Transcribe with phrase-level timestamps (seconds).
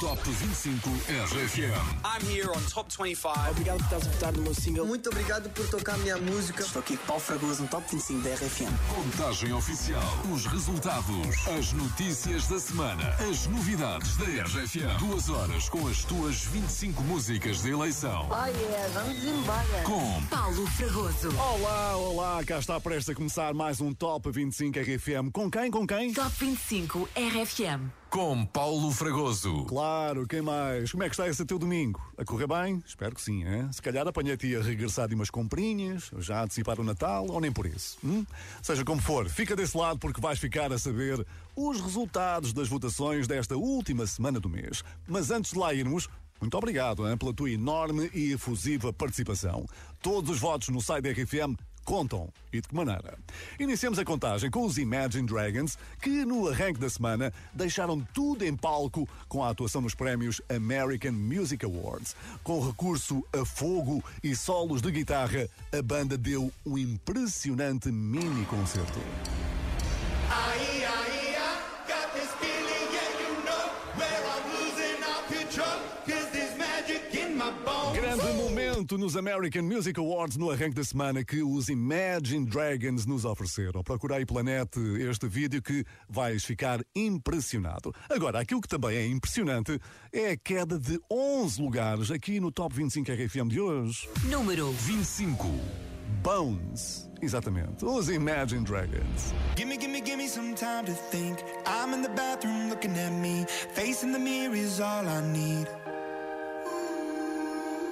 [0.00, 2.04] Top 25 RFM.
[2.04, 3.50] I'm here on Top 25.
[3.50, 4.86] Obrigado por estás a votar no meu single.
[4.86, 6.62] Muito obrigado por tocar a minha música.
[6.62, 8.72] Estou aqui com Paulo Fragoso no Top 25 da RFM.
[8.94, 10.02] Contagem oficial.
[10.32, 11.48] Os resultados.
[11.56, 13.08] As notícias da semana.
[13.30, 14.98] As novidades da RFM.
[14.98, 18.28] Duas horas com as tuas 25 músicas de eleição.
[18.30, 19.82] Oh yeah, vamos embora.
[19.84, 21.34] Com Paulo Fragoso.
[21.38, 25.30] Olá, olá, cá está prestes a começar mais um Top 25 RFM.
[25.32, 25.70] Com quem?
[25.70, 26.12] Com quem?
[26.12, 28.03] Top 25 RFM.
[28.14, 29.64] Com Paulo Fragoso.
[29.64, 30.92] Claro, quem mais?
[30.92, 32.00] Como é que está esse teu domingo?
[32.16, 32.80] A correr bem?
[32.86, 33.68] Espero que sim, hein?
[33.72, 37.66] Se calhar apanhei-te a regressar de umas comprinhas, já antecipar o Natal, ou nem por
[37.66, 37.98] isso.
[38.04, 38.24] Hum?
[38.62, 43.26] Seja como for, fica desse lado porque vais ficar a saber os resultados das votações
[43.26, 44.84] desta última semana do mês.
[45.08, 46.08] Mas antes de lá irmos,
[46.40, 49.66] muito obrigado hein, pela tua enorme e efusiva participação.
[50.00, 52.28] Todos os votos no site da RFM contam.
[52.52, 53.18] E de que maneira?
[53.58, 58.56] Iniciamos a contagem com os Imagine Dragons, que no arranque da semana deixaram tudo em
[58.56, 62.16] palco com a atuação nos prémios American Music Awards.
[62.42, 69.00] Com recurso a fogo e solos de guitarra, a banda deu um impressionante mini concerto.
[77.94, 78.43] Grande
[78.74, 83.84] momento nos American Music Awards no arranque da semana que os Imagine Dragons nos ofereceram.
[83.84, 87.94] Procurei pela net este vídeo que vais ficar impressionado.
[88.10, 89.78] Agora, aquilo que também é impressionante
[90.12, 94.08] é a queda de 11 lugares aqui no Top 25 RFM de hoje.
[94.24, 95.48] Número 25.
[96.24, 97.08] Bones.
[97.22, 97.84] Exatamente.
[97.84, 99.32] Os Imagine Dragons.
[99.56, 101.38] Gimme, gimme, gimme some time to think.
[101.64, 103.46] I'm in the bathroom looking at me.
[103.74, 105.68] Facing the mirror is all I need.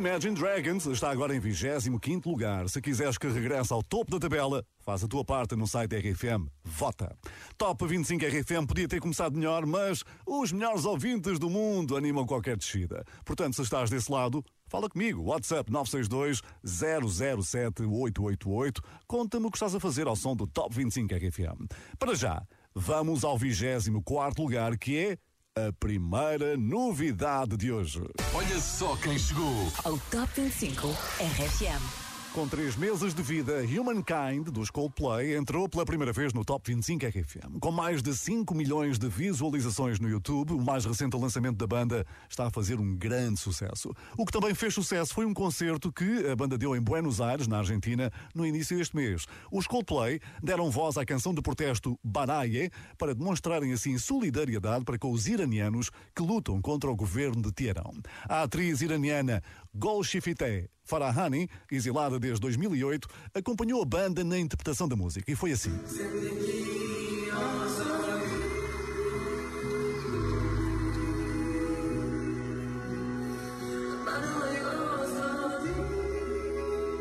[0.00, 2.66] Imagine Dragons está agora em 25 lugar.
[2.70, 6.48] Se quiseres que regresse ao topo da tabela, faz a tua parte no site RFM.
[6.64, 7.14] Vota.
[7.58, 12.56] Top 25 RFM podia ter começado melhor, mas os melhores ouvintes do mundo animam qualquer
[12.56, 13.04] descida.
[13.26, 15.22] Portanto, se estás desse lado, fala comigo.
[15.22, 18.82] WhatsApp 962 007 888.
[19.06, 21.66] Conta-me o que estás a fazer ao som do Top 25 RFM.
[21.98, 22.42] Para já,
[22.74, 25.18] vamos ao 24 lugar, que é
[25.56, 28.00] a primeira novidade de hoje.
[28.34, 29.72] Olha só quem chegou.
[29.84, 32.09] Ao Top 25 RFM.
[32.32, 37.04] Com três meses de vida, Humankind, dos Coldplay, entrou pela primeira vez no Top 25
[37.06, 37.58] RFM.
[37.60, 42.06] Com mais de 5 milhões de visualizações no YouTube, o mais recente lançamento da banda
[42.28, 43.92] está a fazer um grande sucesso.
[44.16, 47.48] O que também fez sucesso foi um concerto que a banda deu em Buenos Aires,
[47.48, 49.26] na Argentina, no início deste mês.
[49.50, 55.10] Os Coldplay deram voz à canção de protesto Baraye para demonstrarem assim solidariedade para com
[55.10, 57.92] os iranianos que lutam contra o governo de Teherão.
[58.28, 59.42] A atriz iraniana
[59.74, 65.78] Golshifite Farahani, exilada desde 2008, acompanhou a banda na interpretação da música e foi assim.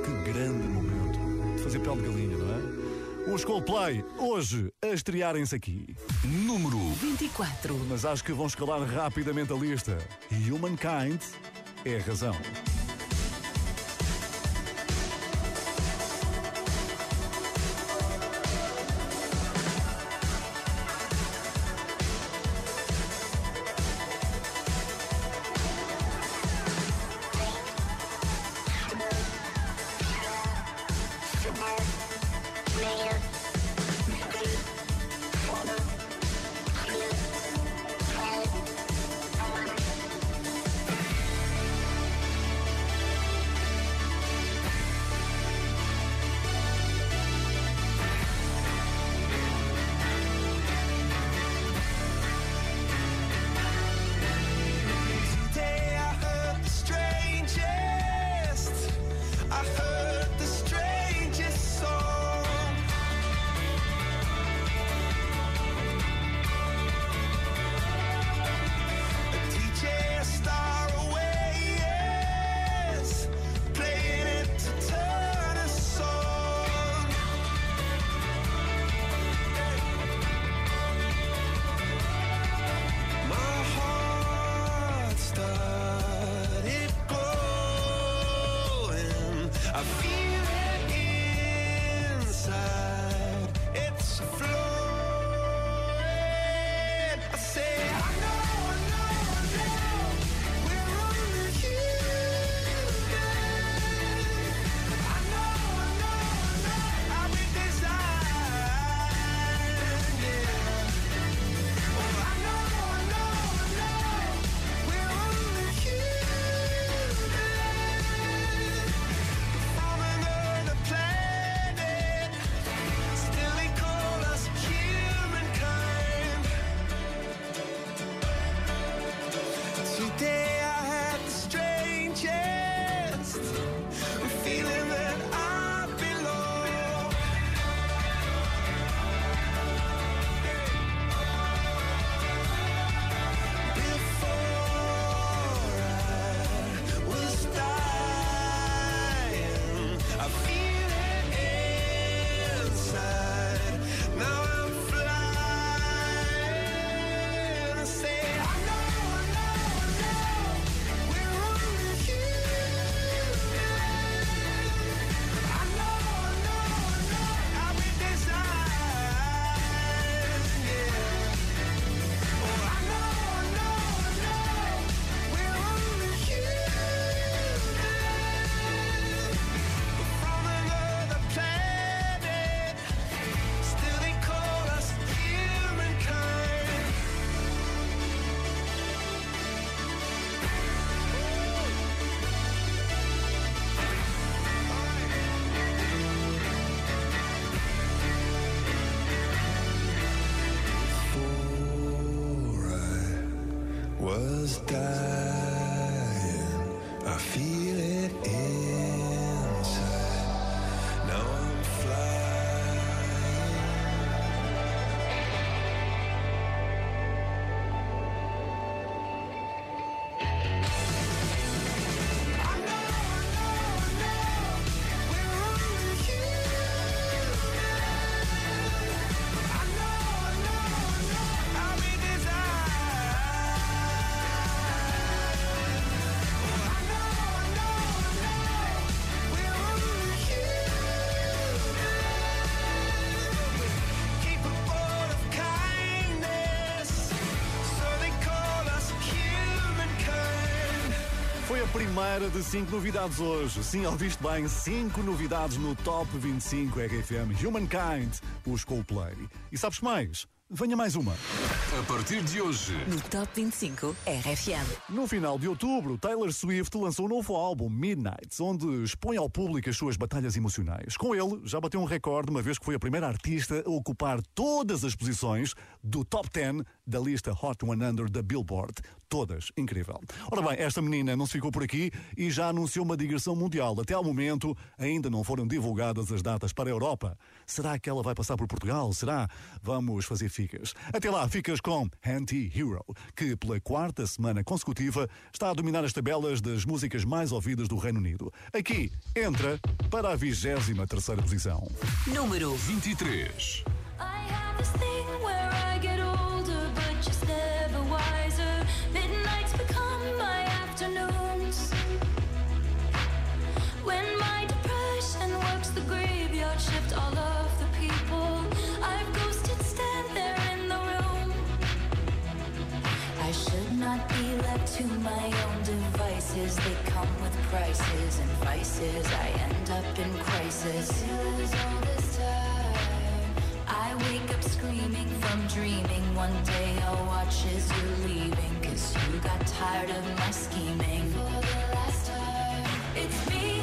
[0.04, 3.33] Que grande momento de fazer pele de galinha, não é?
[3.33, 5.95] Os Coldplay, hoje, a estrearem-se aqui.
[6.24, 7.75] Número 24.
[7.89, 9.98] Mas acho que vão escalar rapidamente a lista.
[10.31, 11.22] Humankind
[11.85, 12.35] é a razão.
[251.71, 253.63] Primeira de cinco novidades hoje.
[253.63, 258.11] Sim, ouviste bem, cinco novidades no Top 25 RFM Humankind,
[258.45, 259.15] os Coldplay.
[259.51, 260.27] E sabes que mais?
[260.51, 261.13] Venha mais uma.
[261.79, 264.89] A partir de hoje, No Top 25 RFM.
[264.89, 269.69] No final de outubro, Taylor Swift lançou um novo álbum, Midnights, onde expõe ao público
[269.69, 270.97] as suas batalhas emocionais.
[270.97, 274.23] Com ele, já bateu um recorde, uma vez que foi a primeira artista a ocupar
[274.33, 278.74] todas as posições do top 10 da lista Hot 100 da Billboard.
[279.08, 279.51] Todas.
[279.58, 280.00] Incrível.
[280.31, 283.75] Ora bem, esta menina não se ficou por aqui e já anunciou uma digressão mundial.
[283.79, 287.17] Até ao momento, ainda não foram divulgadas as datas para a Europa.
[287.46, 288.91] Será que ela vai passar por Portugal?
[288.93, 289.27] Será?
[289.63, 290.75] Vamos fazer ficas.
[290.93, 296.39] Até lá, ficas com Anti-Hero, que pela quarta semana consecutiva está a dominar as tabelas
[296.39, 298.31] das músicas mais ouvidas do Reino Unido.
[298.53, 301.67] Aqui entra para a 23 terceira posição.
[302.08, 303.63] Número 23.
[304.00, 305.68] I have this thing where I
[323.79, 326.55] not be left to my own devices.
[326.57, 329.05] They come with prices and vices.
[329.13, 331.05] I end up in crisis.
[333.67, 336.03] I wake up screaming from dreaming.
[336.13, 338.55] One day I'll watch as you're leaving.
[338.62, 341.12] Cause you got tired of my scheming.
[341.13, 343.59] For the last time, it's me.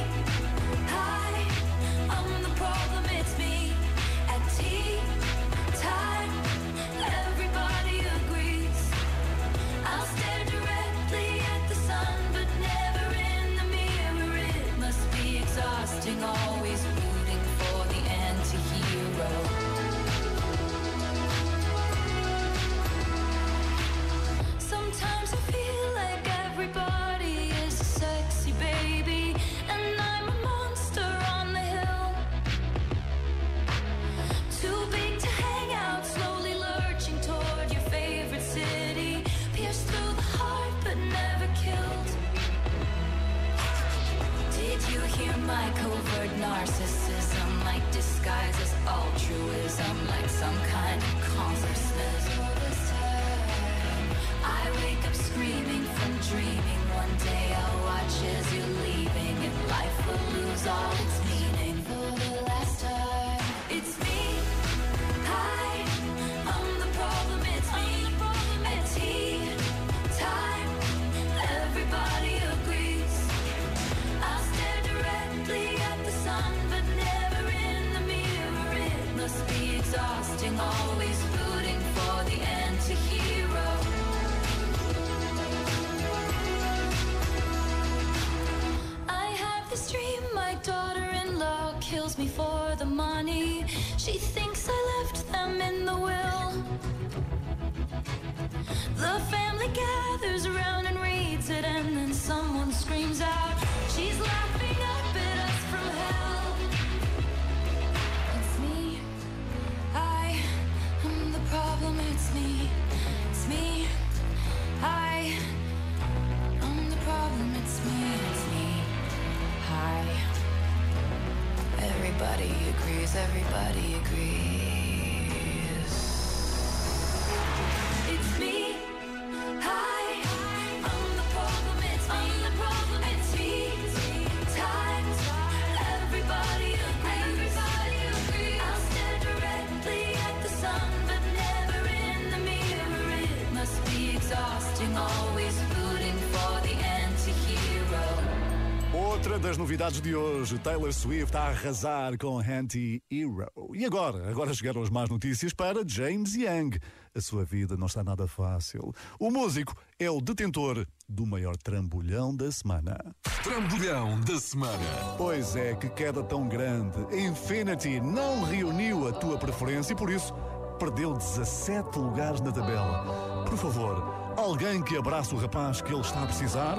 [149.76, 153.75] Novidades de hoje, Taylor Swift a arrasar com Anti-Hero.
[153.75, 154.30] E agora?
[154.30, 156.78] Agora chegaram as más notícias para James Young.
[157.14, 158.95] A sua vida não está nada fácil.
[159.21, 162.97] O músico é o detentor do maior trambolhão da semana.
[163.45, 165.14] Trambolhão da semana.
[165.18, 166.99] Pois é, que queda tão grande.
[167.14, 170.33] Infinity não reuniu a tua preferência e por isso
[170.78, 173.45] perdeu 17 lugares na tabela.
[173.45, 176.76] Por favor, alguém que abrace o rapaz que ele está a precisar?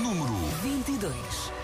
[0.00, 1.63] Número 22.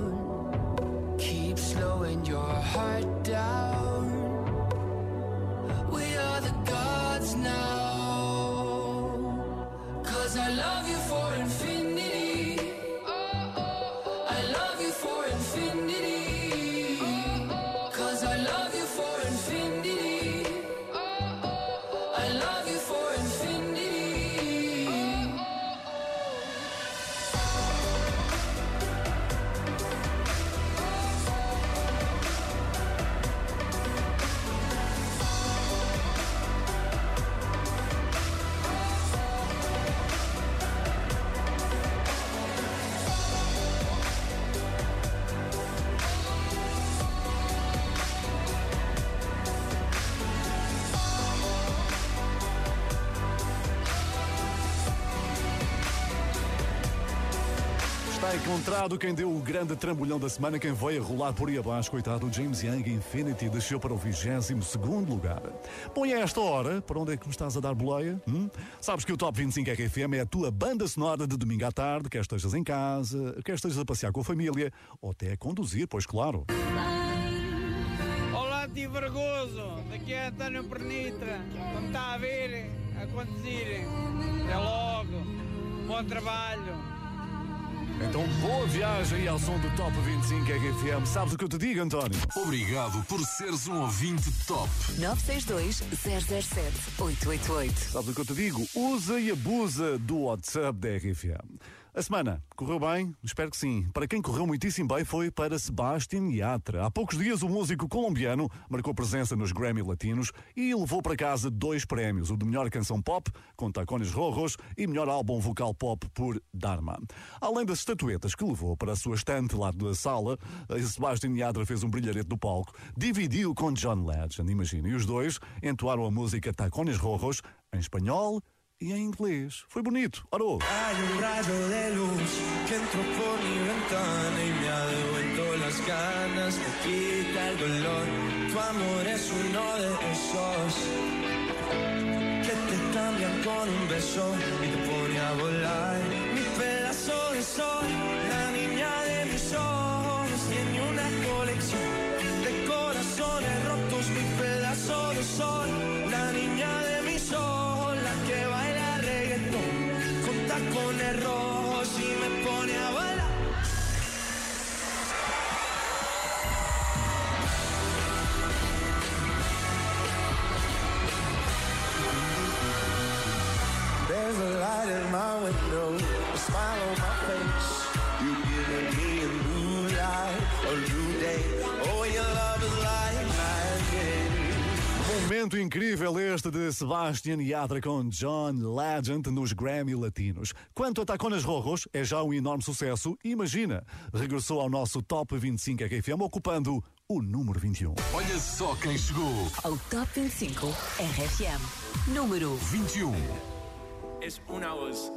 [58.41, 61.91] encontrado quem deu o grande trambolhão da semana, quem veio a rolar por aí abaixo,
[61.91, 64.65] coitado, o James Young Infinity desceu para o 22
[65.07, 65.41] lugar.
[65.93, 68.19] Bom, e a esta hora, para onde é que me estás a dar boleia?
[68.27, 68.49] Hum?
[68.79, 72.09] Sabes que o Top 25 RFM é a tua banda sonora de domingo à tarde,
[72.09, 75.87] quer estejas em casa, quer estejas a passear com a família, ou até a conduzir,
[75.87, 76.45] pois claro.
[78.33, 79.83] Olá, tio Vergoso.
[79.91, 81.41] Daqui é António Pernitra.
[81.75, 83.85] Como está a ver, a conduzir.
[84.45, 85.21] Até logo.
[85.87, 87.00] Bom trabalho.
[88.09, 91.05] Então, boa viagem ao som do Top 25 RFM.
[91.05, 92.19] Sabes o que eu te digo, António?
[92.35, 94.69] Obrigado por seres um ouvinte top.
[94.97, 97.79] 962 007 888.
[97.79, 98.67] Sabes o que eu te digo?
[98.75, 101.59] Usa e abusa do WhatsApp da RFM.
[101.93, 103.13] A semana correu bem?
[103.21, 103.85] Espero que sim.
[103.93, 106.85] Para quem correu muitíssimo bem foi para Sebastian Yatra.
[106.85, 111.51] Há poucos dias o músico colombiano marcou presença nos Grammy Latinos e levou para casa
[111.51, 116.07] dois prémios, o de melhor canção pop, com Tacones Rojos, e melhor álbum vocal pop
[116.13, 116.97] por Dharma.
[117.41, 120.39] Além das estatuetas que levou para a sua estante lá da sala,
[120.87, 125.39] Sebastian Yatra fez um brilharete do palco, dividiu com John Legend, imagina, e os dois
[125.61, 127.41] entoaram a música Tacones Rojos
[127.73, 128.41] em espanhol
[128.81, 129.63] y en inglés.
[129.69, 130.19] Fue bonito.
[130.31, 130.57] Aro.
[130.59, 132.31] Hay un rayo de luz
[132.67, 138.05] que entró por mi ventana y me ha devuelto las ganas, me quita el dolor.
[138.51, 140.73] Tu amor es uno de esos
[142.45, 145.99] que te cambian con un beso y te pone a volar.
[146.33, 147.85] Mi pedazo de sol,
[148.29, 151.91] la niña de mis ojos, tiene una colección
[152.43, 154.09] de corazones rotos.
[154.09, 155.69] Mi pedazo de sol,
[161.11, 161.50] tacones
[185.31, 190.53] Momento incrível este de Sebastian Yatra com John Legend nos Grammy Latinos.
[190.73, 193.17] Quanto a Taconas Rojos, é já um enorme sucesso.
[193.23, 193.81] Imagina,
[194.13, 197.95] regressou ao nosso Top 25 RFM, ocupando o número 21.
[198.13, 199.49] Olha só quem chegou.
[199.63, 200.67] Ao Top 25
[200.99, 202.13] RFM.
[202.13, 203.13] Número 21.
[204.21, 205.09] Es una voz.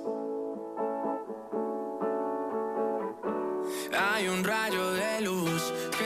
[3.99, 5.73] Hay un rayo de luz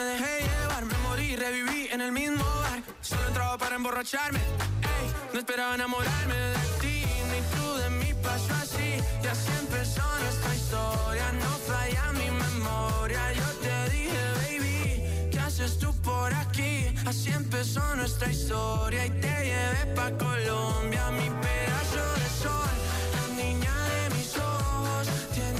[0.00, 2.82] me dejé llevar, me morí, reviví en el mismo bar.
[3.02, 4.40] Solo entraba para emborracharme,
[5.32, 8.90] no esperaba enamorarme de ti, ni tú de mí pasó así.
[9.22, 13.32] Y así empezó nuestra historia, no falla mi memoria.
[13.40, 16.94] Yo te dije, baby, ¿qué haces tú por aquí?
[17.06, 22.74] Así empezó nuestra historia y te llevé pa' Colombia, mi pedazo de sol.
[23.16, 25.59] La niña de mis ojos tiene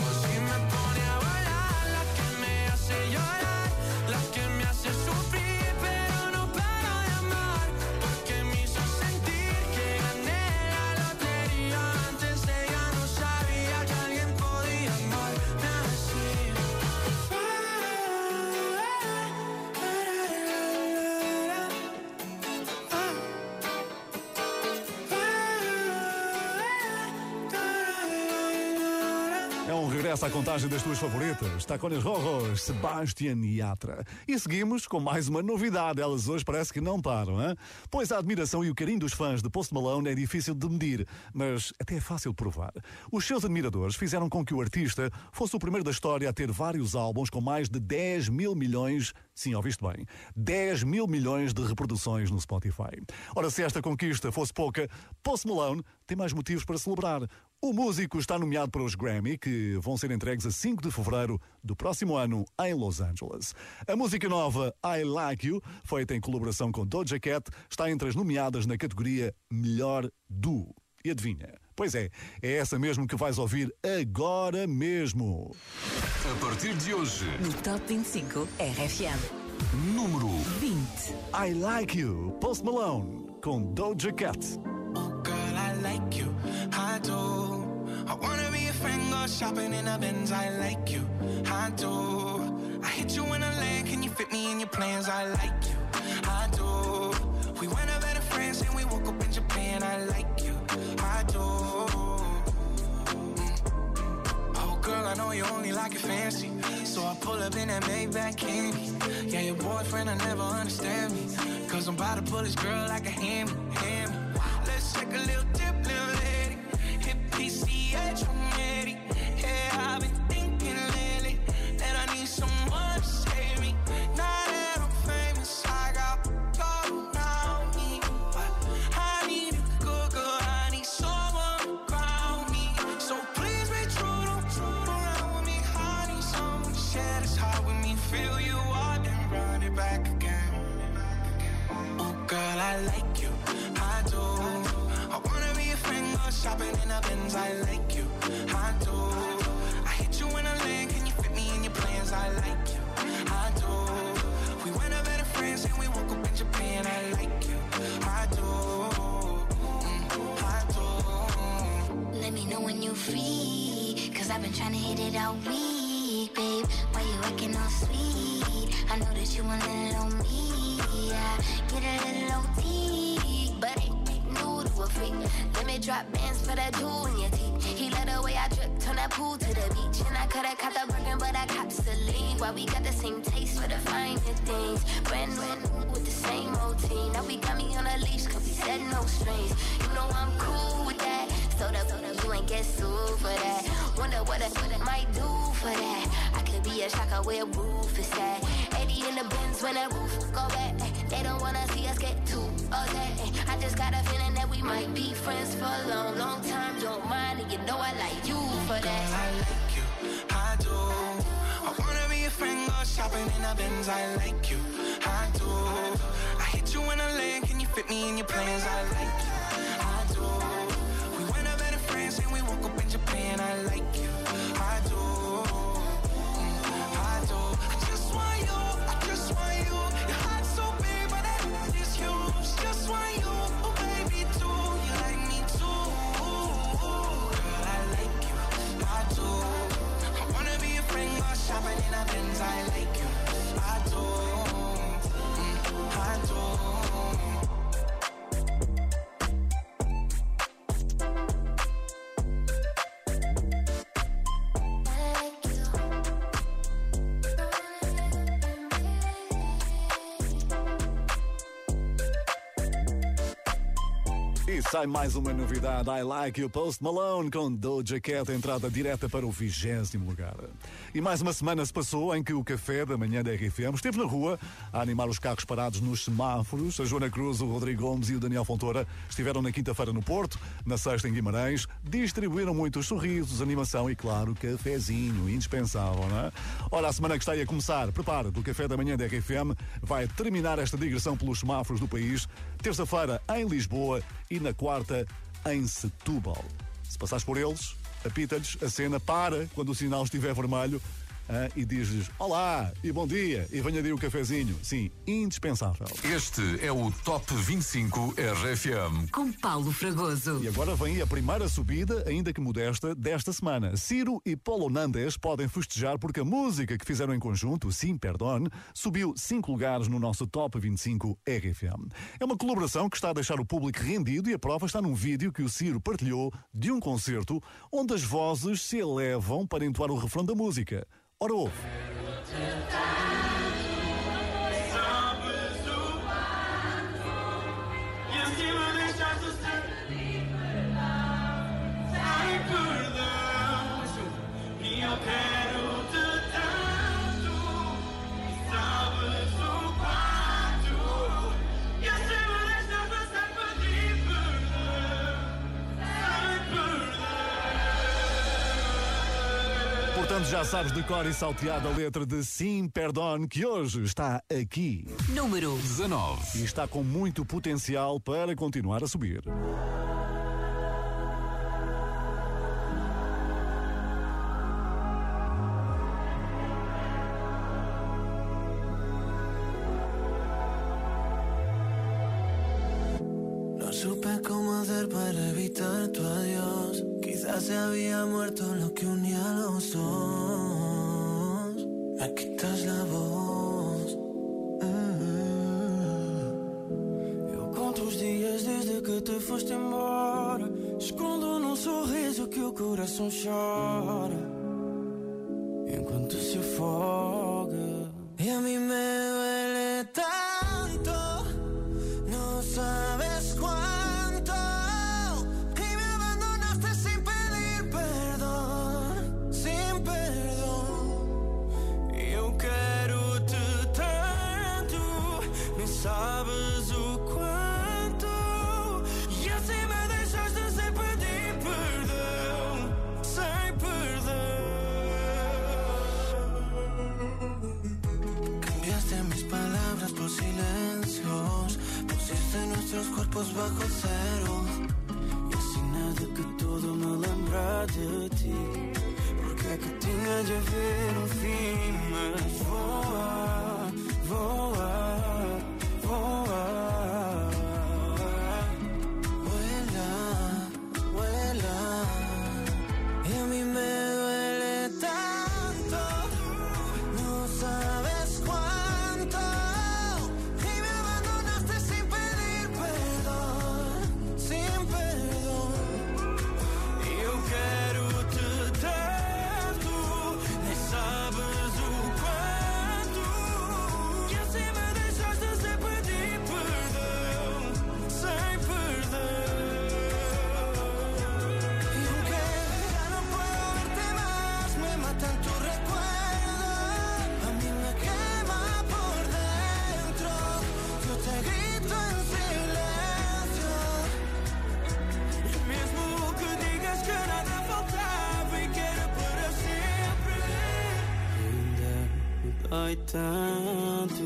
[30.11, 31.63] Regresso à contagem das tuas favoritas.
[31.63, 34.03] Tacones Rojos, Sebastian Yatra.
[34.27, 36.01] E seguimos com mais uma novidade.
[36.01, 37.55] Elas hoje parece que não param, hein?
[37.89, 41.07] Pois a admiração e o carinho dos fãs de Post Malone é difícil de medir,
[41.33, 42.73] mas até é fácil de provar.
[43.09, 46.51] Os seus admiradores fizeram com que o artista fosse o primeiro da história a ter
[46.51, 51.63] vários álbuns com mais de 10 mil milhões, sim, ouviste bem, 10 mil milhões de
[51.63, 53.01] reproduções no Spotify.
[53.35, 54.87] Ora, se esta conquista fosse pouca,
[55.23, 57.27] Post Malone tem mais motivos para celebrar.
[57.59, 61.39] O músico está nomeado para os Grammy, que vão ser entregues a 5 de fevereiro
[61.63, 63.55] do próximo ano em Los Angeles.
[63.87, 68.15] A música nova I Like You, feita em colaboração com Doja Cat, está entre as
[68.15, 70.73] nomeadas na categoria Melhor Duo.
[71.03, 71.55] E adivinha?
[71.81, 72.11] Pois é,
[72.43, 75.49] é essa mesmo que vais ouvir agora mesmo.
[76.31, 79.17] A partir de hoje, No Top 25 RFM.
[79.95, 80.27] número
[80.59, 80.77] 20.
[81.33, 84.37] I Like You, Post Malone, com Doja Cat.
[85.23, 86.27] Girl, I like you,
[86.71, 87.65] I do.
[88.07, 90.31] I wanna be a friend, go shopping in a Benz.
[90.31, 91.01] I like you,
[91.47, 92.79] I do.
[92.83, 95.09] I hit you in a land, can you fit me in your plans?
[95.09, 95.77] I like you,
[96.29, 97.09] I do.
[97.59, 99.81] We went over to France and we woke up in Japan.
[99.81, 100.55] I like you,
[100.99, 101.70] I do.
[105.11, 106.49] I know you only like it fancy.
[106.85, 108.93] So I pull up in that Maybach candy.
[109.27, 111.67] Yeah, your boyfriend, I never understand me.
[111.67, 114.15] Cause I'm about to pull this girl like a hammy, hammy.
[114.65, 115.43] Let's take a little
[199.73, 200.73] when that roof go back.
[200.81, 203.11] Eh, they don't wanna see us get too upset.
[203.23, 203.51] Eh.
[203.51, 206.79] I just got a feeling that we might be friends for a long, long time.
[206.81, 209.05] Don't mind it, you know I like you for that.
[209.23, 209.87] I like you,
[210.29, 210.77] I do.
[211.67, 213.87] I wanna be a friend, go shopping in a Benz.
[213.87, 214.40] I like
[264.71, 265.89] sai mais uma novidade.
[265.89, 270.37] I Like You Post Malone com Doja Cat, entrada direta para o vigésimo lugar.
[270.93, 273.97] E mais uma semana se passou em que o café da manhã da RFM esteve
[273.97, 274.37] na rua
[274.73, 276.77] a animar os carros parados nos semáforos.
[276.81, 280.37] A Joana Cruz, o Rodrigo Gomes e o Daniel Fontoura estiveram na quinta-feira no Porto,
[280.65, 286.31] na sexta em Guimarães, distribuíram muitos sorrisos, animação e, claro, cafezinho, indispensável, não é?
[286.69, 289.55] Ora, a semana que está aí a começar, prepara do café da manhã da RFM,
[289.81, 292.27] vai terminar esta digressão pelos semáforos do país,
[292.61, 295.07] terça-feira em Lisboa e na quarta
[295.45, 296.43] em Setúbal.
[296.83, 300.81] Se passares por eles, apita-lhes a cena, para quando o sinal estiver vermelho
[301.31, 304.59] ah, e diz-lhes olá e bom dia e venha de um cafezinho.
[304.61, 305.87] Sim, indispensável.
[306.03, 309.09] Este é o Top 25 RFM.
[309.11, 310.43] Com Paulo Fragoso.
[310.43, 313.77] E agora vem a primeira subida, ainda que modesta, desta semana.
[313.77, 318.49] Ciro e Paulo Nandes podem festejar porque a música que fizeram em conjunto, Sim Perdone,
[318.73, 321.87] subiu 5 lugares no nosso Top 25 RFM.
[322.19, 324.93] É uma colaboração que está a deixar o público rendido e a prova está num
[324.93, 327.41] vídeo que o Ciro partilhou de um concerto
[327.71, 330.85] onde as vozes se elevam para entoar o refrão da música.
[331.23, 331.53] Ora ouve.
[360.31, 364.87] Já sabes de cor e salteada a letra de Sim Perdone, que hoje está aqui.
[365.09, 366.39] Número 19.
[366.39, 369.21] E está com muito potencial para continuar a subir.
[443.21, 444.00] ojos bajo sal
[513.91, 514.03] tanto.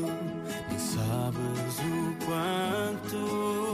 [0.68, 3.65] Nem sabes o quanto.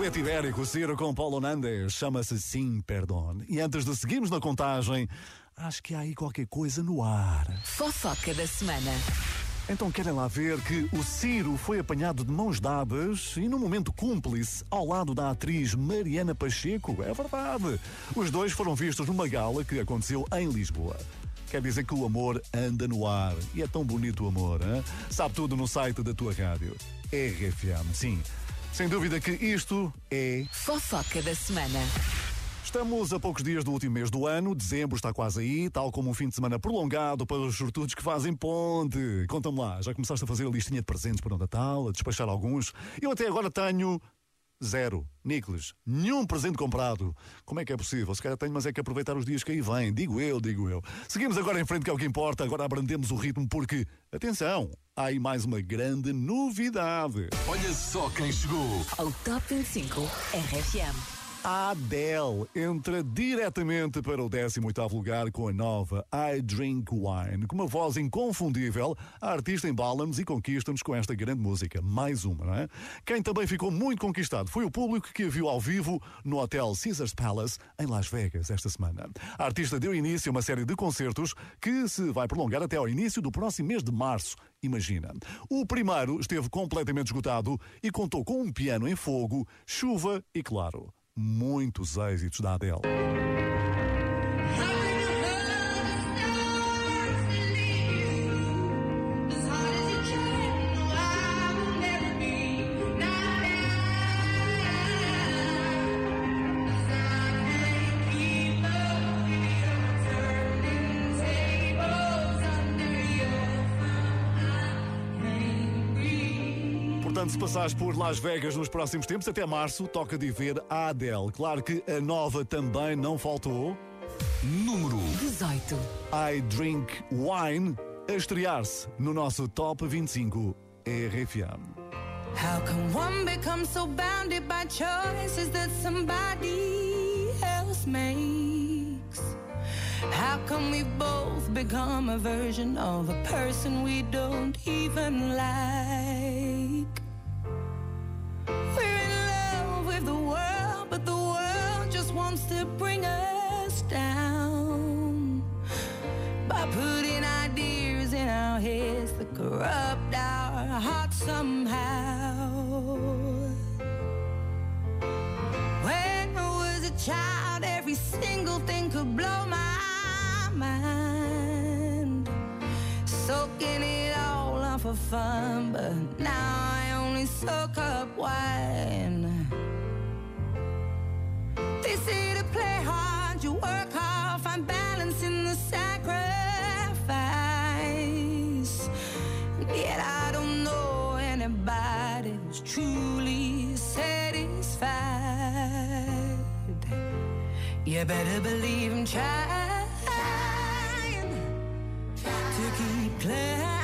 [0.00, 3.42] Dueto ibérico, Ciro com Paulo Nandes, chama-se Sim Perdón.
[3.46, 5.06] E antes de seguirmos na contagem,
[5.54, 7.46] acho que há aí qualquer coisa no ar.
[7.64, 8.90] Fofoca da semana.
[9.68, 13.92] Então querem lá ver que o Ciro foi apanhado de mãos dadas e num momento
[13.92, 16.96] cúmplice ao lado da atriz Mariana Pacheco.
[17.02, 17.78] É verdade.
[18.16, 20.96] Os dois foram vistos numa gala que aconteceu em Lisboa.
[21.50, 23.34] Quer dizer que o amor anda no ar.
[23.54, 24.82] E é tão bonito o amor, hein?
[25.10, 26.74] Sabe tudo no site da tua rádio.
[27.12, 28.22] RFM, sim.
[28.72, 31.78] Sem dúvida que isto é Fofoca da semana.
[32.64, 36.08] Estamos a poucos dias do último mês do ano, dezembro está quase aí, tal como
[36.08, 39.26] um fim de semana prolongado para os sortudos que fazem ponte.
[39.28, 42.28] Conta-me lá, já começaste a fazer a listinha de presentes para o Natal, a despachar
[42.28, 42.72] alguns?
[43.02, 44.00] Eu até agora tenho
[44.62, 47.14] zero, Nicolas, nenhum presente comprado.
[47.44, 48.14] Como é que é possível?
[48.14, 49.92] Se calhar tenho, mas é que aproveitar os dias que aí vêm.
[49.92, 50.82] Digo eu, digo eu.
[51.08, 52.44] Seguimos agora em frente, que é o que importa.
[52.44, 57.28] Agora abrandemos o ritmo porque, atenção, há aí mais uma grande novidade.
[57.48, 58.86] Olha só quem chegou.
[58.98, 61.19] Ao Top 25 RFM.
[61.42, 67.46] Adele entra diretamente para o 18º lugar com a nova I Drink Wine.
[67.46, 71.80] Com uma voz inconfundível, a artista embala-nos e conquista-nos com esta grande música.
[71.80, 72.68] Mais uma, não é?
[73.06, 76.74] Quem também ficou muito conquistado foi o público que a viu ao vivo no Hotel
[76.74, 79.08] Caesars Palace, em Las Vegas, esta semana.
[79.38, 82.86] A artista deu início a uma série de concertos que se vai prolongar até ao
[82.86, 84.36] início do próximo mês de março.
[84.62, 85.10] Imagina.
[85.48, 90.92] O primeiro esteve completamente esgotado e contou com um piano em fogo, chuva e, claro,
[91.16, 92.80] muitos êxitos da Adele.
[117.40, 121.32] Passares por Las Vegas nos próximos tempos, até março, toca de ver a Adele.
[121.32, 123.76] Claro que a nova também não faltou.
[124.42, 125.74] Número 18.
[126.12, 127.76] I Drink Wine
[128.06, 131.80] a estrear-se no nosso Top 25 RFM.
[132.36, 139.20] How can one become so bounded by choices that somebody else makes?
[140.12, 146.59] How can we both become a version of a person we don't even like?
[150.90, 155.40] But the world just wants to bring us down
[156.48, 162.96] by putting ideas in our heads that corrupt our hearts somehow.
[165.86, 172.28] When I was a child, every single thing could blow my mind.
[173.04, 179.46] Soaking it all up for fun, but now I only soak up wine
[182.38, 183.42] to play hard.
[183.44, 186.10] You work hard, find balance in the sacrifice.
[189.58, 194.90] And yet I don't know anybody who's truly satisfied.
[197.84, 199.80] You better believe I'm trying.
[202.56, 203.79] to keep playing.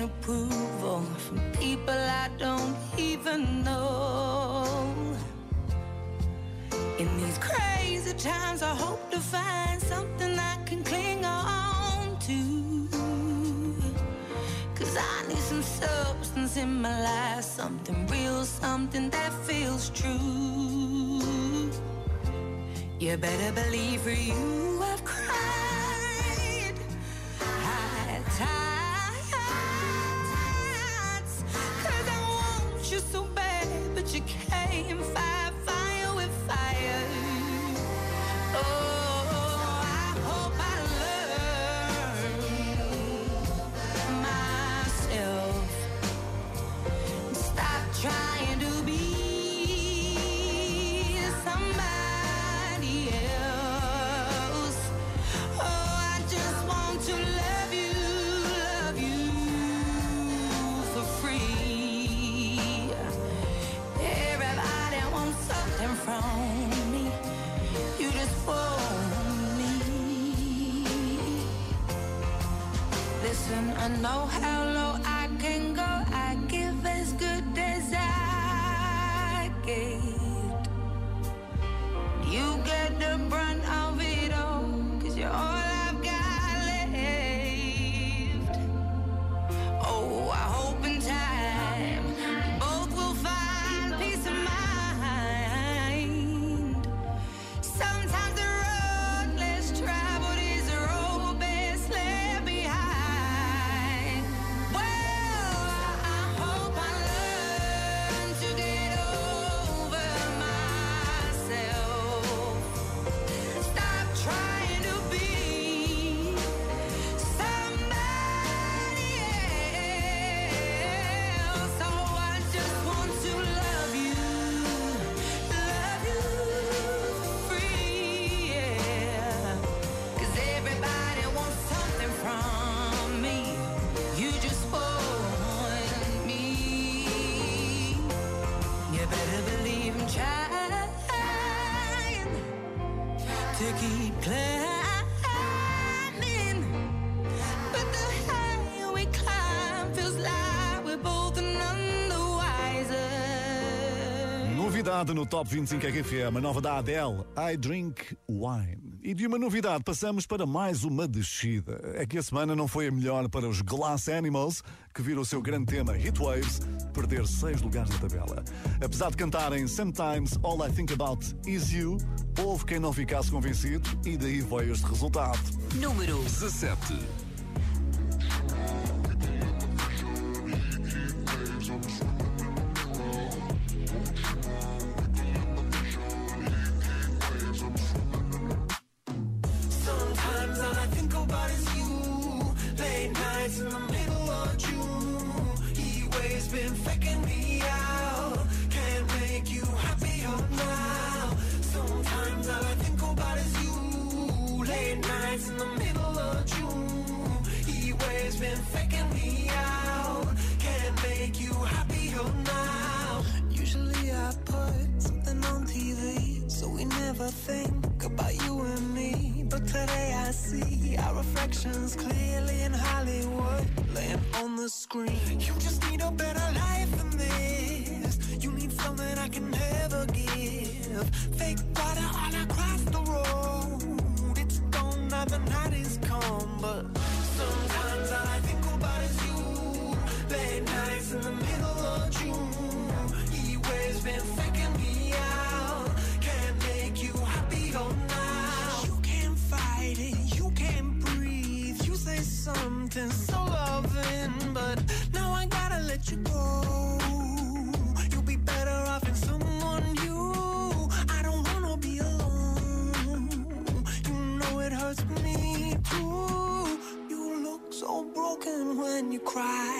[0.00, 4.66] approval from people I don't even know.
[6.98, 12.88] In these crazy times, I hope to find something I can cling on to.
[14.74, 21.20] Cause I need some substance in my life, something real, something that feels true.
[22.98, 24.79] You better believe for you.
[155.08, 159.00] no Top 25 RFM, a nova da Adele, I Drink Wine.
[159.02, 161.80] E de uma novidade passamos para mais uma descida.
[161.94, 164.62] É que a semana não foi a melhor para os Glass Animals,
[164.94, 166.60] que viram o seu grande tema Heatwaves
[166.92, 168.44] perder seis lugares na tabela.
[168.84, 171.96] Apesar de cantarem Sometimes All I Think About Is You,
[172.38, 175.40] houve quem não ficasse convencido e daí veio este resultado.
[175.80, 177.29] Número 17.
[217.30, 219.44] Think about you and me.
[219.48, 223.64] But today I see our reflections clearly in Hollywood,
[223.94, 225.38] laying on the screen.
[225.38, 228.18] You just need a better life than this.
[228.42, 231.08] You need something I can never give.
[231.36, 231.58] Fake
[252.96, 254.82] loving, but
[255.14, 256.98] now I gotta let you go.
[258.10, 260.88] You'll be better off in someone new.
[261.08, 263.28] I don't wanna be alone.
[264.06, 266.78] You know it hurts me too.
[267.08, 269.79] You look so broken when you cry.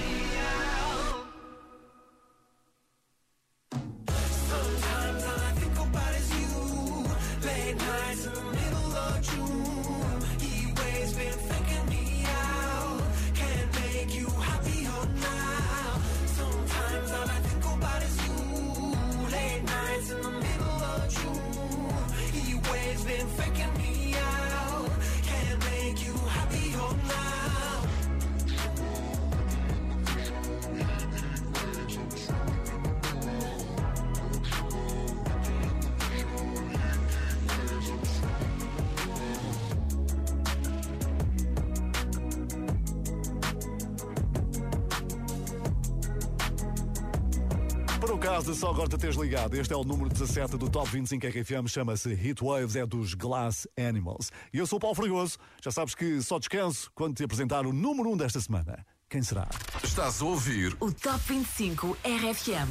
[48.45, 51.67] De só agora te teres ligado, este é o número 17 do Top 25 RFM,
[51.67, 54.31] chama-se Heat Waves, é dos Glass Animals.
[54.51, 57.71] E eu sou o Paulo Fregoso, já sabes que só descanso quando te apresentar o
[57.71, 58.83] número 1 desta semana.
[59.07, 59.47] Quem será?
[59.83, 62.67] Estás a ouvir O Top 25 RFM.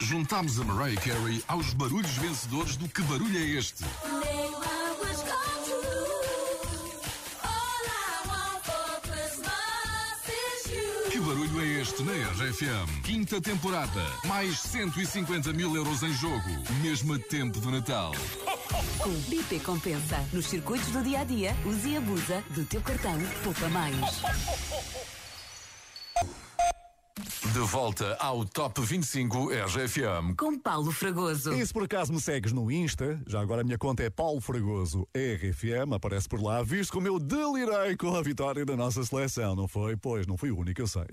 [0.00, 3.84] Juntámos a Mariah Carey aos barulhos vencedores do Que Barulho é Este?
[11.96, 13.02] Barulho é este na RFM?
[13.02, 14.02] Quinta temporada.
[14.26, 16.50] Mais 150 mil euros em jogo.
[16.82, 18.12] Mesmo a tempo do Natal.
[18.98, 20.18] Com o BP Compensa.
[20.32, 25.05] Nos circuitos do dia a dia, use e abusa do teu cartão Poupa Mais.
[27.56, 30.36] De volta ao Top 25 RFM.
[30.36, 31.54] Com Paulo Fragoso.
[31.54, 34.42] E se por acaso me segues no Insta, já agora a minha conta é Paulo
[34.42, 39.56] Fragoso RFM, aparece por lá, visto como eu delirei com a vitória da nossa seleção,
[39.56, 39.96] não foi?
[39.96, 41.06] Pois, não fui o único, eu sei.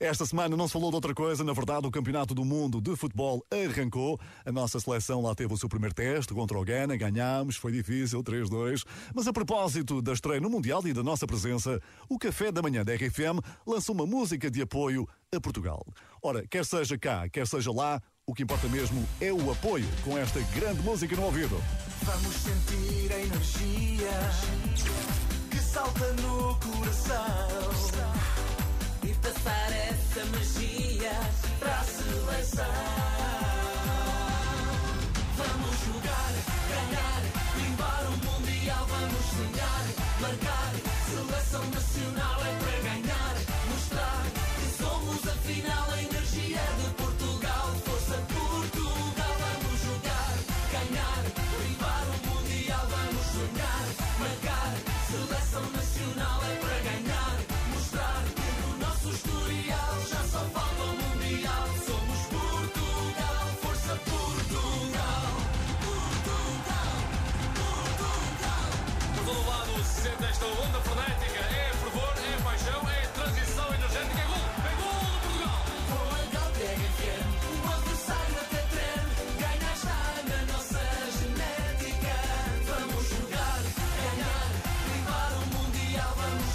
[0.00, 2.96] Esta semana não se falou de outra coisa, na verdade o Campeonato do Mundo de
[2.96, 7.56] Futebol arrancou, a nossa seleção lá teve o seu primeiro teste contra o Ghana, ganhámos,
[7.56, 8.82] foi difícil, 3-2,
[9.14, 11.78] mas a propósito da estreia no Mundial e da nossa presença,
[12.08, 15.86] o Café da Manhã da RFM lançou uma música de apoio a Portugal.
[16.22, 20.18] Ora, quer seja cá, quer seja lá, o que importa mesmo é o apoio com
[20.18, 21.56] esta grande música no ouvido.
[22.02, 24.10] Vamos sentir a energia
[25.50, 27.70] que salta no coração
[29.02, 31.12] e passar essa magia
[31.58, 33.11] para a seleção.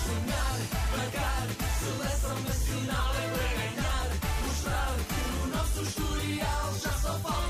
[0.04, 0.58] sonhar,
[0.92, 1.48] pagar,
[1.80, 4.08] seleção Nacional é para ganhar,
[4.46, 7.47] mostrar que no nosso historial já só falta.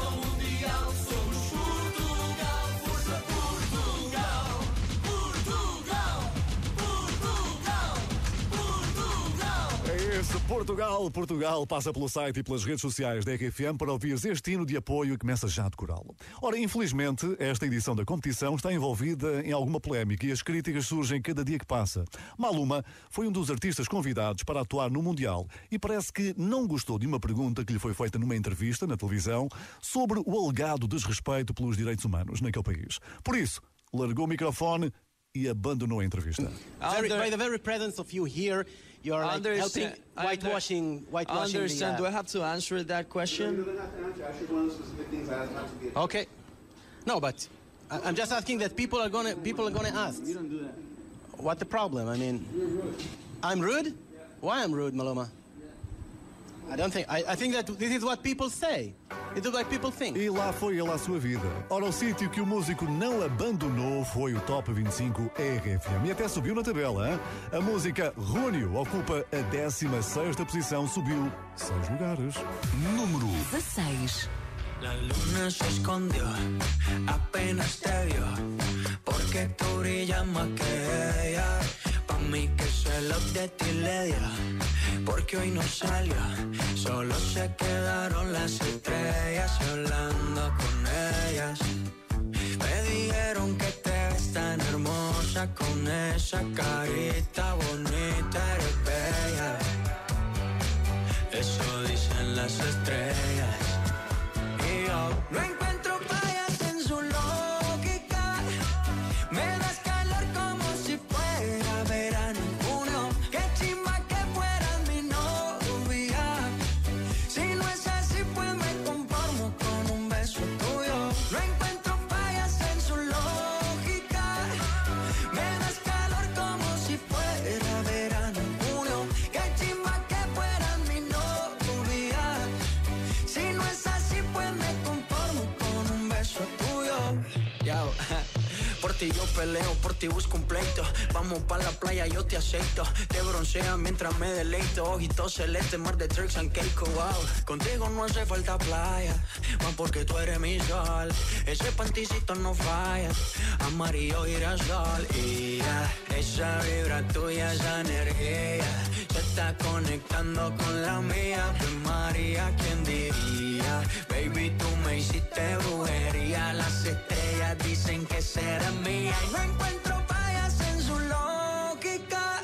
[10.48, 14.66] Portugal, Portugal passa pelo site e pelas redes sociais da RFM para ouvires este hino
[14.66, 16.16] de apoio e começa já a decorá-lo.
[16.42, 21.22] Ora, infelizmente, esta edição da competição está envolvida em alguma polémica e as críticas surgem
[21.22, 22.06] cada dia que passa.
[22.38, 26.98] Maluma foi um dos artistas convidados para atuar no Mundial e parece que não gostou
[26.98, 29.50] de uma pergunta que lhe foi feita numa entrevista na televisão
[29.82, 33.00] sobre o alegado desrespeito pelos direitos humanos naquele país.
[33.22, 33.62] Por isso,
[33.94, 34.94] largou o microfone
[35.36, 36.50] e abandonou a entrevista.
[36.80, 38.66] Very, by the very presence of you here,
[39.08, 41.94] you are like Understand- helping whitewashing, whitewashing understand.
[41.94, 42.00] the.
[42.00, 43.66] Do uh, I have to answer that question?
[45.96, 46.26] Okay.
[47.06, 47.48] No, but
[47.90, 50.22] I- I'm just asking that people are gonna people are gonna ask.
[50.26, 50.76] You don't do that.
[51.48, 52.10] What the problem?
[52.10, 52.36] I mean,
[53.42, 53.96] I'm rude.
[54.42, 55.30] Why I'm rude, Maloma?
[56.70, 57.08] I don't think.
[57.10, 58.94] I, I think that this is what people say.
[59.36, 60.18] It is what people think.
[60.18, 61.48] E lá foi ele à sua vida.
[61.70, 66.06] Ora, o sítio que o músico não abandonou foi o Top 25 RFM.
[66.08, 67.10] E até subiu na tabela.
[67.12, 67.20] hein?
[67.52, 72.36] A música Rúnio ocupa a 16 posição, subiu 6 lugares.
[72.96, 74.30] Número 16.
[74.82, 76.24] La luna se escondió,
[77.08, 78.26] apenas te vio,
[79.04, 81.60] porque tú brillas más que ella.
[82.08, 84.16] Pa' mí que celos de ti le dio,
[85.06, 86.16] porque hoy no salió,
[86.76, 90.76] solo se quedaron las estrellas hablando con
[91.30, 91.60] ellas.
[92.64, 99.60] Me dijeron que te ves tan hermosa con esa carita bonita, eres bella.
[101.32, 103.67] Eso dicen las estrellas.
[139.38, 140.84] Peleo, por ti busco un pleito.
[141.14, 142.84] Vamos pa' la playa, yo te aceito.
[143.08, 144.84] Te broncea mientras me deleito.
[144.84, 147.22] Ojitos celeste, mar de tricks and cake, wow.
[147.46, 149.16] Contigo no hace falta playa,
[149.64, 151.10] más porque tú eres mi sol.
[151.46, 153.12] Ese panticito no falla,
[153.60, 155.08] amarillo girasol.
[155.16, 158.66] Y ya, esa vibra tuya, esa energía,
[159.14, 161.54] se está conectando con la mía.
[161.60, 163.84] Pues María, ¿quién diría?
[164.10, 166.54] Baby, tú me hiciste brujería.
[166.54, 169.16] Las estrellas dicen que será mía.
[169.28, 172.42] Y no encuentro fallas en su lógica.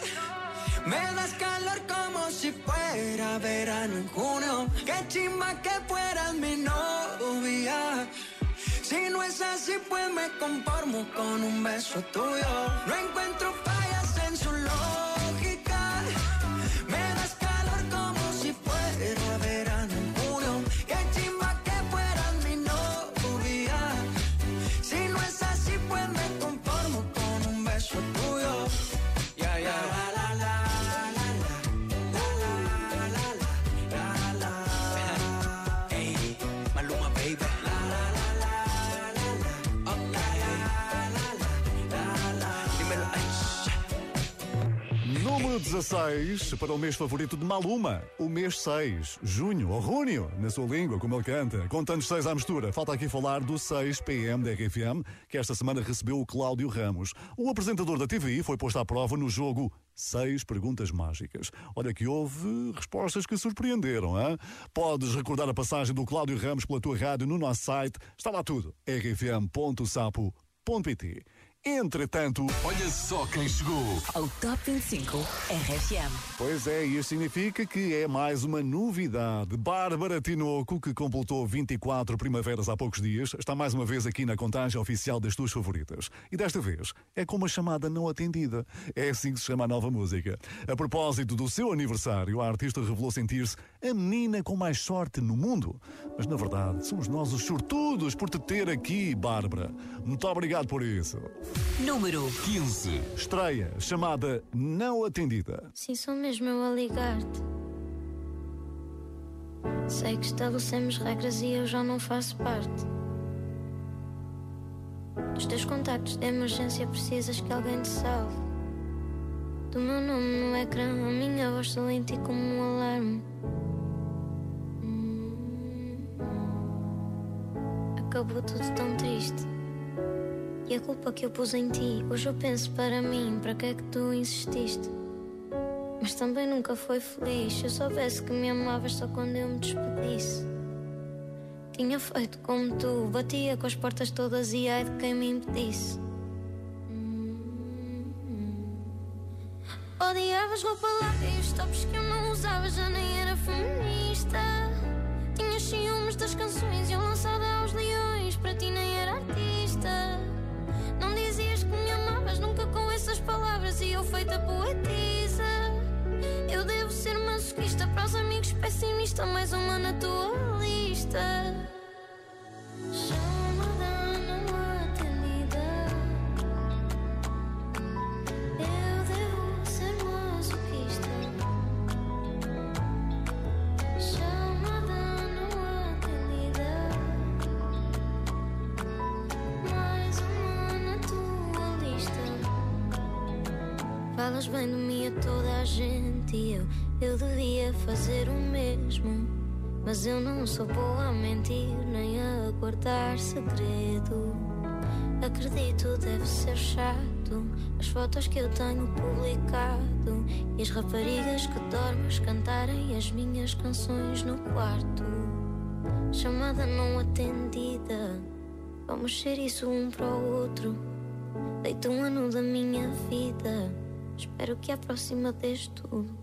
[0.85, 4.67] Me das calor como si fuera verano en junio.
[4.85, 8.07] Qué chimba que fueras mi novia.
[8.81, 12.53] Si no es así, pues me conformo con un beso tuyo.
[12.87, 15.02] No encuentro fallas en su lógica.
[45.73, 50.67] 16 para o mês favorito de Maluma, o mês 6, junho, ou Rúnio, na sua
[50.67, 51.67] língua, como ele canta.
[51.67, 55.81] Contando 6 à mistura, falta aqui falar do 6 PM da RFM, que esta semana
[55.81, 57.15] recebeu o Cláudio Ramos.
[57.35, 61.49] O apresentador da TVI foi posto à prova no jogo Seis Perguntas Mágicas.
[61.75, 64.37] Olha que houve respostas que surpreenderam, hein?
[64.75, 67.97] Podes recordar a passagem do Cláudio Ramos pela tua rádio no nosso site.
[68.15, 70.33] Está lá tudo, rfm.sapo.pt.
[71.65, 73.97] Entretanto, Olha só quem chegou.
[74.13, 76.11] Ao Top 25 RFM.
[76.37, 79.55] Pois é, isto significa que é mais uma novidade.
[79.55, 84.35] Bárbara Tinoco, que completou 24 primaveras há poucos dias, está mais uma vez aqui na
[84.35, 86.09] contagem oficial das tuas favoritas.
[86.29, 88.67] E desta vez é com uma chamada não atendida.
[88.93, 90.37] É assim que se chama a nova música.
[90.67, 95.37] A propósito do seu aniversário, a artista revelou sentir-se a menina com mais sorte no
[95.37, 95.79] mundo.
[96.17, 99.71] Mas na verdade, somos nós os sortudos por te ter aqui, Bárbara.
[100.03, 101.21] Muito obrigado por isso.
[101.79, 103.01] Número 15.
[103.15, 105.71] Estreia, chamada Não Atendida.
[105.73, 107.41] Sim, sou mesmo eu a ligar-te.
[109.87, 112.85] Sei que estabelecemos regras e eu já não faço parte.
[115.33, 118.35] Dos teus contactos de emergência precisas que alguém te salve.
[119.71, 121.75] Do meu nome no ecrã, a minha voz
[122.05, 123.23] ti como um alarme.
[124.83, 125.97] Hum.
[127.97, 129.47] Acabou tudo tão triste.
[130.67, 133.65] E a culpa que eu pus em ti, hoje eu penso para mim, para que
[133.65, 134.89] é que tu insististe?
[136.01, 137.53] Mas também nunca foi feliz.
[137.53, 140.45] Se eu soubesse que me amavas só quando eu me despedisse.
[141.73, 145.99] Tinha feito como tu, batia com as portas todas e ai de quem me impedisse.
[149.99, 154.39] Odiavas roupa larga e os tops que eu não usava já nem era feminista.
[155.35, 157.52] Tinhas ciúmes das canções e eu lançada
[163.81, 165.43] e eu feita poetisa.
[166.51, 171.19] Eu devo ser masoquista para os amigos pessimista, mais uma na tua lista.
[197.03, 199.27] Eu, devia fazer o mesmo.
[199.85, 204.33] Mas eu não sou boa a mentir nem a guardar segredo.
[205.25, 207.43] Acredito, deve ser chato
[207.79, 210.25] as fotos que eu tenho publicado
[210.57, 215.03] e as raparigas que dormes cantarem as minhas canções no quarto.
[216.13, 218.21] Chamada não atendida,
[218.87, 220.77] vamos ser isso um para o outro.
[221.61, 223.73] Deito um ano da minha vida,
[224.17, 226.22] espero que à próxima dês tudo.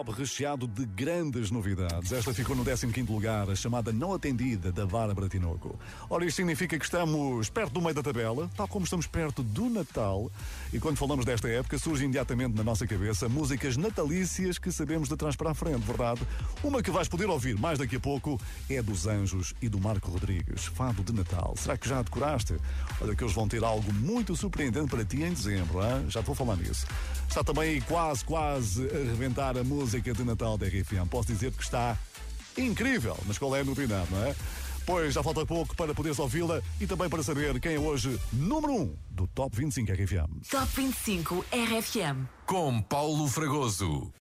[0.00, 2.10] Top recheado de grandes novidades.
[2.10, 5.78] Esta ficou no 15 lugar, a chamada Não Atendida, da Bárbara Tinoco.
[6.08, 9.68] Ora, isto significa que estamos perto do meio da tabela, tal como estamos perto do
[9.68, 10.32] Natal.
[10.72, 15.16] E quando falamos desta época, surge imediatamente na nossa cabeça músicas natalícias que sabemos de
[15.18, 16.22] trás para a frente, verdade?
[16.64, 18.40] Uma que vais poder ouvir mais daqui a pouco
[18.70, 21.52] é dos Anjos e do Marco Rodrigues, Fado de Natal.
[21.58, 22.56] Será que já a decoraste?
[23.02, 26.06] Olha que eles vão ter algo muito surpreendente para ti em dezembro, hein?
[26.08, 26.86] já te vou falar nisso.
[27.28, 31.08] Está também aí quase, quase a reventar a música de Natal da RFM.
[31.10, 31.98] Posso dizer que está
[32.56, 34.36] incrível, mas qual é a novidade, não é?
[34.86, 38.72] Pois já falta pouco para poderes ouvi-la e também para saber quem é hoje número
[38.72, 40.48] 1 um do Top 25 RFM.
[40.48, 42.24] Top 25 RFM.
[42.46, 44.12] Com Paulo Fragoso.